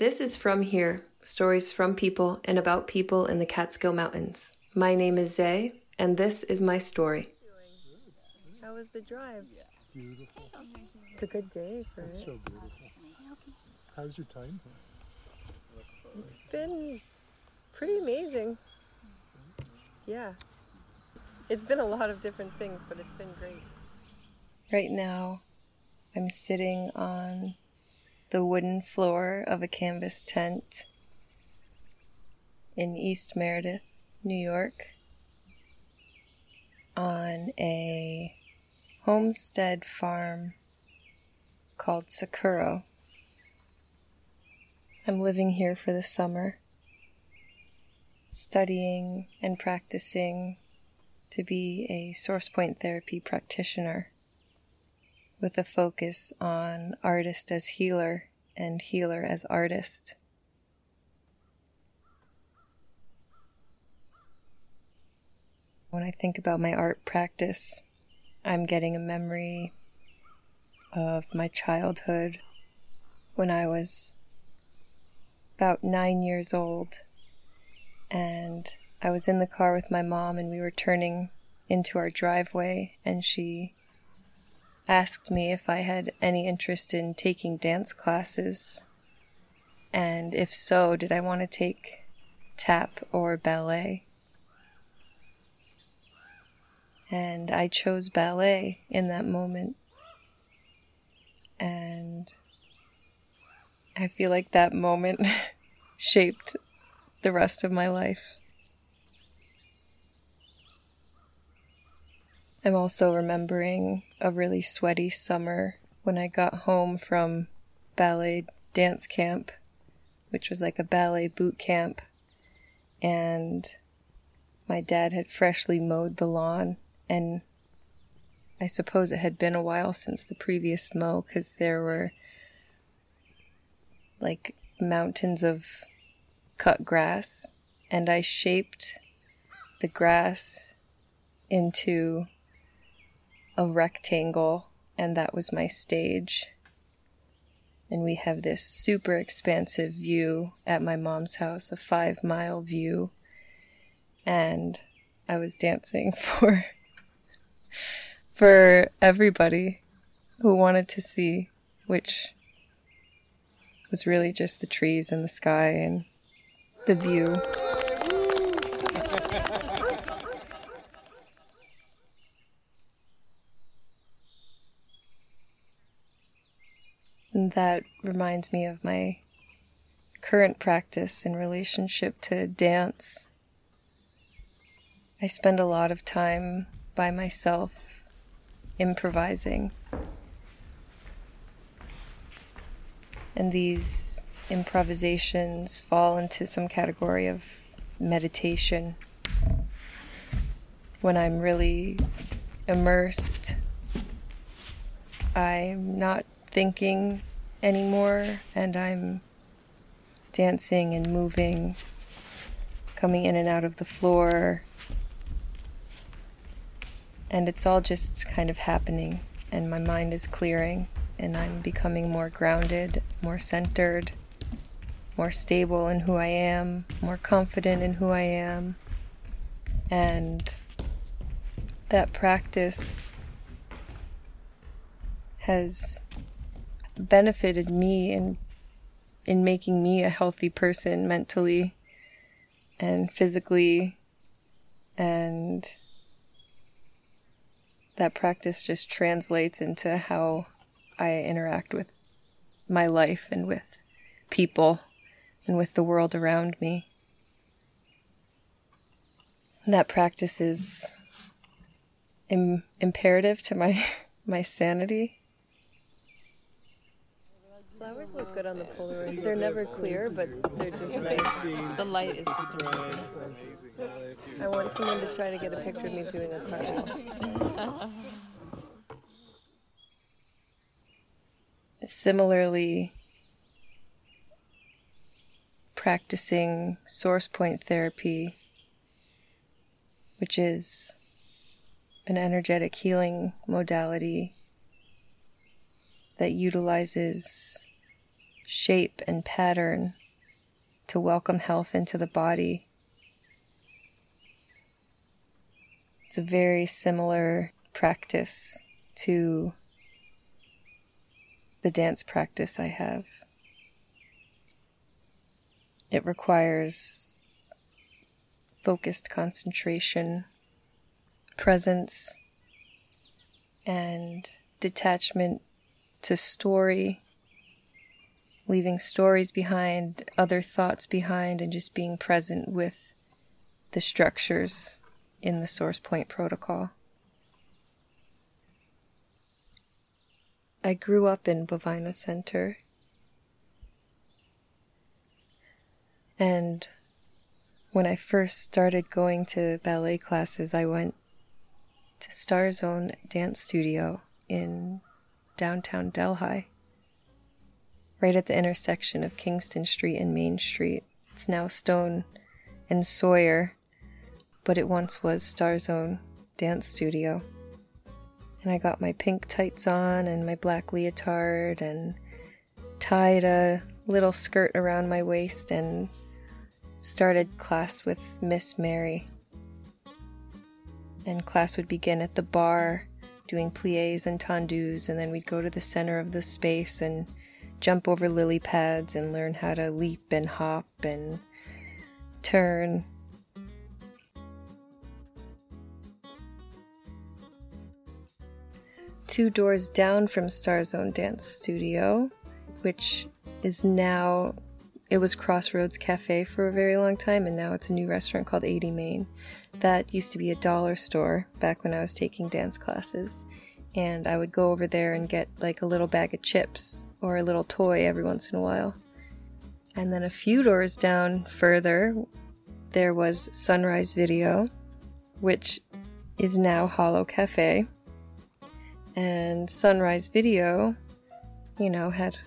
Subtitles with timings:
[0.00, 4.54] This is From Here stories from people and about people in the Catskill Mountains.
[4.74, 7.28] My name is Zay, and this is my story.
[8.62, 9.44] How was the drive?
[9.92, 10.50] Beautiful.
[11.12, 12.24] It's a good day for It's it.
[12.24, 12.70] so beautiful.
[13.94, 14.58] How's your time?
[16.20, 16.98] It's been
[17.74, 18.56] pretty amazing.
[20.06, 20.32] Yeah.
[21.50, 23.62] It's been a lot of different things, but it's been great.
[24.72, 25.42] Right now,
[26.16, 27.54] I'm sitting on
[28.30, 30.84] the wooden floor of a canvas tent
[32.76, 33.82] in East Meredith,
[34.22, 34.86] New York,
[36.96, 38.36] on a
[39.02, 40.54] homestead farm
[41.76, 42.84] called Succurro.
[45.08, 46.58] I'm living here for the summer,
[48.28, 50.56] studying and practicing
[51.30, 54.09] to be a SourcePoint therapy practitioner
[55.40, 58.24] with a focus on artist as healer
[58.56, 60.16] and healer as artist.
[65.90, 67.80] When I think about my art practice,
[68.44, 69.72] I'm getting a memory
[70.92, 72.38] of my childhood
[73.34, 74.14] when I was
[75.56, 76.94] about nine years old.
[78.10, 78.68] And
[79.02, 81.30] I was in the car with my mom, and we were turning
[81.68, 83.74] into our driveway, and she
[84.88, 88.84] asked me if I had any interest in taking dance classes,
[89.92, 92.06] and if so, did I want to take
[92.60, 94.02] tap or ballet.
[97.10, 99.76] And I chose ballet in that moment.
[101.58, 102.32] And
[103.96, 105.26] I feel like that moment
[105.96, 106.54] shaped
[107.22, 108.36] the rest of my life.
[112.62, 117.48] I'm also remembering a really sweaty summer when I got home from
[117.96, 118.44] ballet
[118.74, 119.50] dance camp,
[120.28, 122.02] which was like a ballet boot camp,
[123.00, 123.66] and
[124.68, 126.76] my dad had freshly mowed the lawn,
[127.08, 127.40] and
[128.60, 132.12] I suppose it had been a while since the previous mow because there were
[134.20, 135.82] like mountains of
[136.58, 137.46] cut grass,
[137.90, 138.98] and I shaped
[139.80, 140.74] the grass
[141.48, 142.26] into
[143.60, 146.46] a rectangle, and that was my stage.
[147.90, 153.10] And we have this super expansive view at my mom's house, a five mile view.
[154.24, 154.80] And
[155.28, 156.64] I was dancing for
[158.32, 159.82] for everybody
[160.40, 161.50] who wanted to see,
[161.86, 162.28] which
[163.90, 166.06] was really just the trees and the sky and
[166.86, 167.34] the view.
[177.50, 179.18] And that reminds me of my
[180.20, 183.26] current practice in relationship to dance.
[185.20, 188.04] I spend a lot of time by myself
[188.78, 189.72] improvising.
[193.34, 197.44] And these improvisations fall into some category of
[197.98, 198.94] meditation.
[201.00, 201.98] When I'm really
[202.68, 203.56] immersed,
[205.34, 207.22] I'm not thinking
[207.62, 209.20] anymore and I'm
[210.32, 211.76] dancing and moving,
[212.96, 214.62] coming in and out of the floor.
[217.30, 219.20] And it's all just kind of happening,
[219.52, 220.88] and my mind is clearing,
[221.18, 224.12] and I'm becoming more grounded, more centered,
[225.16, 228.76] more stable in who I am, more confident in who I am.
[229.90, 230.52] And
[231.90, 233.12] that practice
[235.38, 236.00] has
[237.08, 238.38] benefited me in
[239.26, 241.74] in making me a healthy person mentally
[242.78, 243.98] and physically
[244.96, 245.76] and
[247.96, 250.46] that practice just translates into how
[250.98, 251.92] I interact with
[252.68, 253.78] my life and with
[254.30, 254.80] people
[255.46, 256.88] and with the world around me.
[259.64, 260.94] And that practice is
[262.30, 263.84] Im- imperative to my
[264.26, 265.19] my sanity
[267.78, 269.22] Flowers look good on the Polaroid.
[269.22, 270.28] They're never clear, but
[270.58, 271.76] they're just nice.
[271.76, 273.04] The light is just amazing.
[274.40, 277.90] I want someone to try to get a picture of me doing a cartwheel.
[281.86, 282.92] Similarly,
[285.74, 288.36] practicing SourcePoint therapy,
[290.18, 290.94] which is
[292.06, 294.34] an energetic healing modality
[296.20, 297.66] that utilizes
[298.46, 299.94] shape and pattern
[300.86, 302.66] to welcome health into the body.
[306.06, 308.58] It's a very similar practice
[308.96, 309.54] to
[311.62, 313.06] the dance practice I have.
[315.90, 317.16] It requires
[318.62, 320.26] focused concentration,
[321.38, 322.14] presence,
[323.64, 324.28] and
[324.60, 325.40] detachment
[326.02, 327.02] to story,
[328.48, 332.94] leaving stories behind, other thoughts behind, and just being present with
[333.72, 334.78] the structures
[335.22, 336.70] in the SourcePoint protocol.
[340.62, 342.58] I grew up in Bovina Center.
[346.18, 346.68] And
[347.72, 350.94] when I first started going to ballet classes, I went
[352.00, 354.80] to Star Zone Dance Studio in
[355.40, 356.48] downtown Delhi,
[358.00, 360.84] right at the intersection of Kingston Street and Main Street.
[361.12, 362.04] It's now Stone
[362.68, 363.56] and Sawyer,
[364.44, 365.98] but it once was Starzone
[366.36, 367.22] Dance Studio
[368.42, 371.94] and I got my pink tights on and my black leotard and
[372.78, 375.88] tied a little skirt around my waist and
[376.80, 379.06] started class with Miss Mary.
[381.04, 382.86] And class would begin at the bar
[383.30, 387.06] doing plies and tendus, and then we'd go to the center of the space and
[387.60, 391.20] jump over lily pads and learn how to leap and hop and
[392.22, 392.84] turn.
[399.06, 402.08] Two doors down from Star Zone Dance Studio,
[402.62, 403.06] which
[403.44, 404.34] is now
[404.90, 408.26] it was Crossroads Cafe for a very long time, and now it's a new restaurant
[408.26, 409.06] called 80 Main.
[409.60, 413.24] That used to be a dollar store back when I was taking dance classes.
[413.76, 417.18] And I would go over there and get like a little bag of chips or
[417.18, 418.74] a little toy every once in a while.
[419.76, 421.94] And then a few doors down further,
[422.72, 424.48] there was Sunrise Video,
[425.20, 425.60] which
[426.18, 427.68] is now Hollow Cafe
[428.96, 430.74] and Sunrise Video,
[431.60, 432.18] you know, had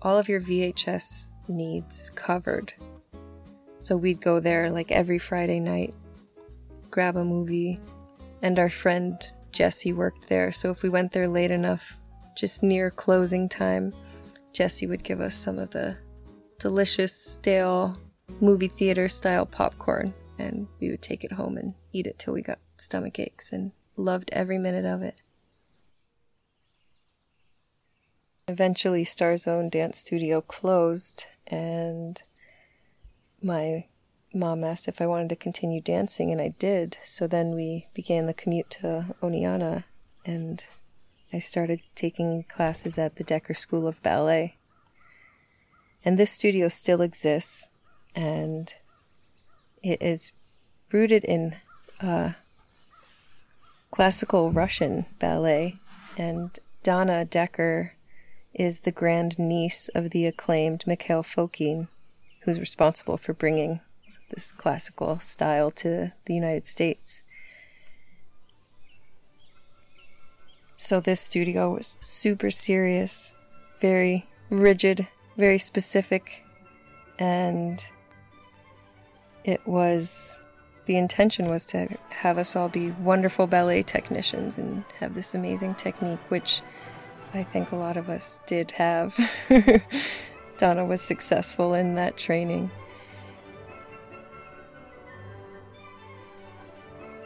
[0.00, 2.72] all of your VHS needs covered.
[3.78, 5.94] So we'd go there like every Friday night,
[6.90, 7.78] grab a movie,
[8.42, 9.16] and our friend
[9.52, 10.52] Jesse worked there.
[10.52, 11.98] So if we went there late enough,
[12.36, 13.92] just near closing time,
[14.52, 15.98] Jesse would give us some of the
[16.58, 17.96] delicious, stale
[18.40, 22.42] movie theater style popcorn, and we would take it home and eat it till we
[22.42, 25.20] got stomach aches and loved every minute of it.
[28.46, 32.22] Eventually, Star Zone Dance Studio closed, and
[33.42, 33.86] my
[34.34, 36.98] mom asked if I wanted to continue dancing, and I did.
[37.02, 39.84] So then we began the commute to Oneonta,
[40.24, 40.64] and
[41.32, 44.56] I started taking classes at the Decker School of Ballet.
[46.04, 47.68] And this studio still exists,
[48.14, 48.72] and
[49.82, 50.32] it is
[50.92, 51.56] rooted in
[52.00, 52.32] uh,
[53.90, 55.76] classical Russian ballet.
[56.16, 57.92] And Donna Decker
[58.54, 61.88] is the grand niece of the acclaimed Mikhail Fokine,
[62.40, 63.80] who's responsible for bringing
[64.30, 67.22] this classical style to the United States.
[70.76, 73.34] So, this studio was super serious,
[73.80, 76.44] very rigid, very specific,
[77.18, 77.84] and
[79.44, 80.40] it was
[80.86, 85.74] the intention was to have us all be wonderful ballet technicians and have this amazing
[85.74, 86.62] technique, which
[87.34, 89.18] I think a lot of us did have.
[90.58, 92.70] Donna was successful in that training.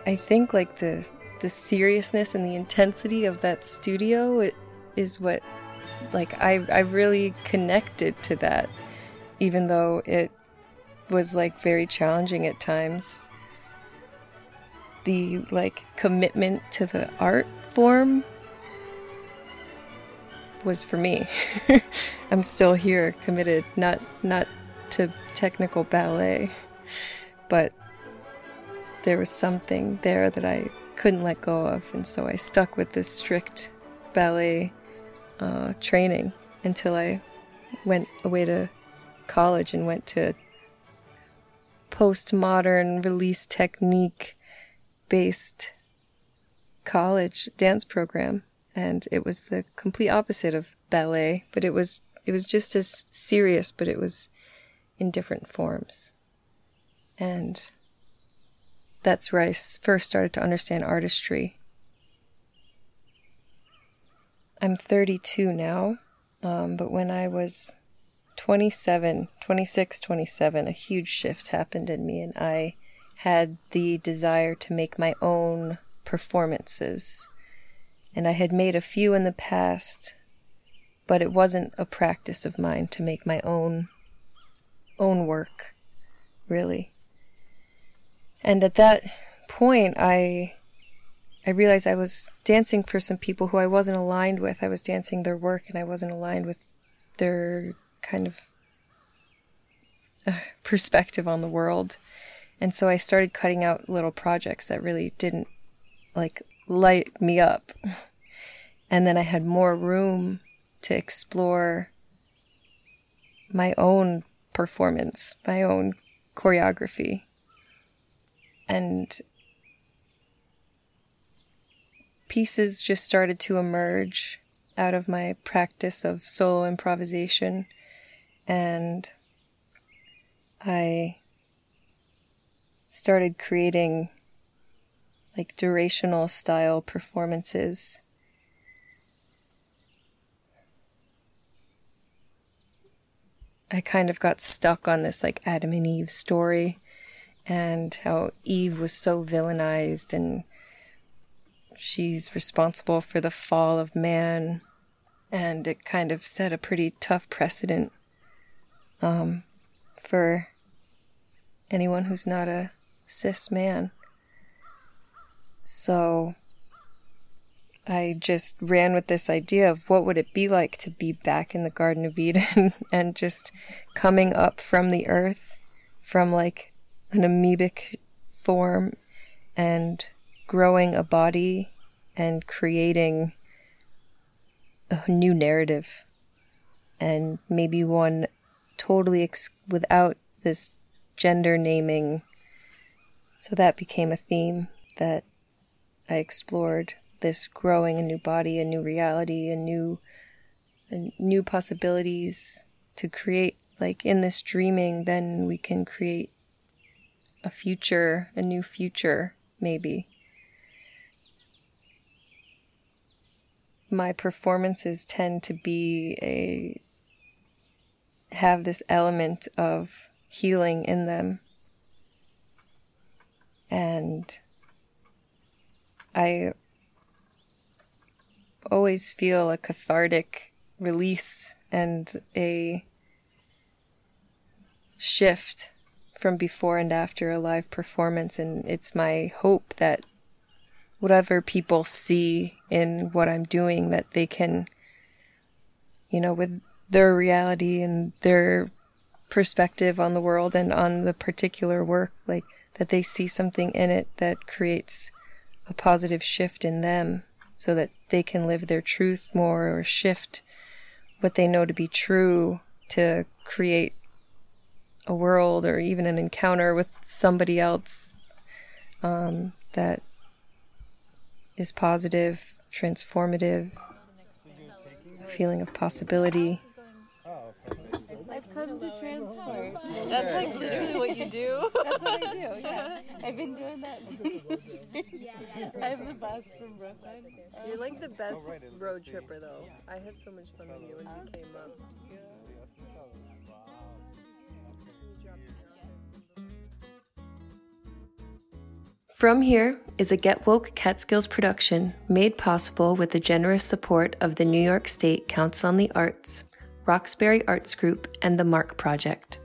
[0.06, 1.08] I think like the
[1.40, 4.54] the seriousness and the intensity of that studio it,
[4.96, 5.42] is what
[6.12, 8.68] like I I really connected to that
[9.38, 10.30] even though it
[11.10, 13.20] was like very challenging at times.
[15.04, 18.24] The like commitment to the art form
[20.64, 21.26] was for me.
[22.30, 24.46] I'm still here, committed, not not
[24.90, 26.50] to technical ballet,
[27.48, 27.72] but
[29.04, 32.92] there was something there that I couldn't let go of, and so I stuck with
[32.92, 33.70] this strict
[34.12, 34.72] ballet
[35.40, 37.20] uh, training until I
[37.84, 38.70] went away to
[39.26, 40.34] college and went to
[41.90, 44.36] postmodern release technique
[45.08, 45.74] based
[46.84, 48.42] college dance program
[48.74, 53.04] and it was the complete opposite of ballet, but it was it was just as
[53.10, 54.28] serious, but it was
[54.98, 56.14] in different forms.
[57.18, 57.62] And
[59.02, 61.56] that's where I first started to understand artistry.
[64.60, 65.98] I'm 32 now,
[66.42, 67.72] um, but when I was
[68.36, 72.76] 27, 26, 27, a huge shift happened in me, and I
[73.16, 77.28] had the desire to make my own performances.
[78.14, 80.14] And I had made a few in the past,
[81.06, 83.88] but it wasn't a practice of mine to make my own
[84.98, 85.74] own work,
[86.48, 86.90] really.
[88.42, 89.04] And at that
[89.48, 90.54] point, I
[91.46, 94.62] I realized I was dancing for some people who I wasn't aligned with.
[94.62, 96.72] I was dancing their work, and I wasn't aligned with
[97.18, 98.40] their kind of
[100.26, 101.96] uh, perspective on the world.
[102.60, 105.48] And so I started cutting out little projects that really didn't
[106.14, 107.72] like light me up.
[108.90, 110.40] And then I had more room
[110.82, 111.90] to explore
[113.50, 115.94] my own performance, my own
[116.36, 117.22] choreography.
[118.68, 119.18] And
[122.28, 124.40] pieces just started to emerge
[124.76, 127.66] out of my practice of solo improvisation.
[128.46, 129.08] And
[130.64, 131.16] I
[132.88, 134.08] started creating
[135.36, 138.00] like durational style performances.
[143.70, 146.78] I kind of got stuck on this like Adam and Eve story
[147.46, 150.44] and how Eve was so villainized and
[151.76, 154.60] she's responsible for the fall of man
[155.32, 157.90] and it kind of set a pretty tough precedent
[159.00, 159.42] um,
[159.98, 160.48] for
[161.70, 162.70] anyone who's not a
[163.06, 163.90] cis man.
[165.64, 166.34] So
[167.86, 171.54] I just ran with this idea of what would it be like to be back
[171.54, 173.50] in the Garden of Eden and just
[173.94, 175.58] coming up from the earth
[176.00, 176.72] from like
[177.10, 177.96] an amoebic
[178.28, 178.92] form
[179.56, 180.06] and
[180.46, 181.70] growing a body
[182.16, 183.32] and creating
[184.90, 186.04] a new narrative
[187.00, 188.26] and maybe one
[188.76, 190.70] totally ex- without this
[191.16, 192.22] gender naming.
[193.36, 195.24] So that became a theme that
[196.12, 196.92] I explored
[197.22, 199.98] this growing a new body, a new reality, a new
[200.90, 202.66] a new possibilities
[202.96, 206.30] to create like in this dreaming then we can create
[207.42, 210.06] a future, a new future maybe.
[213.90, 216.82] My performances tend to be a
[218.36, 221.40] have this element of healing in them.
[223.70, 224.38] And
[226.14, 226.52] I
[228.70, 232.84] always feel a cathartic release and a
[234.96, 235.70] shift
[236.18, 238.38] from before and after a live performance.
[238.38, 240.04] And it's my hope that
[241.00, 244.68] whatever people see in what I'm doing, that they can,
[246.08, 248.70] you know, with their reality and their
[249.30, 253.90] perspective on the world and on the particular work, like that they see something in
[253.90, 255.10] it that creates
[255.68, 257.22] a positive shift in them
[257.56, 260.42] so that they can live their truth more or shift
[261.20, 263.94] what they know to be true to create
[265.06, 268.18] a world or even an encounter with somebody else
[269.02, 270.02] um, that
[271.56, 273.70] is positive, transformative,
[275.20, 276.60] a feeling of possibility.
[278.30, 279.76] I've come to transport.
[280.12, 281.70] That's like literally what you do.
[281.84, 283.00] That's what I do, yeah.
[283.24, 284.42] I've been doing that since.
[285.82, 287.24] I'm the boss from Brooklyn.
[287.66, 288.36] You're like the best
[288.78, 289.64] road tripper, though.
[289.88, 291.70] I had so much fun with you when you came up.
[299.14, 304.34] From Here is a Get Woke Catskills production made possible with the generous support of
[304.34, 306.44] the New York State Council on the Arts,
[306.84, 309.38] Roxbury Arts Group, and the Mark Project.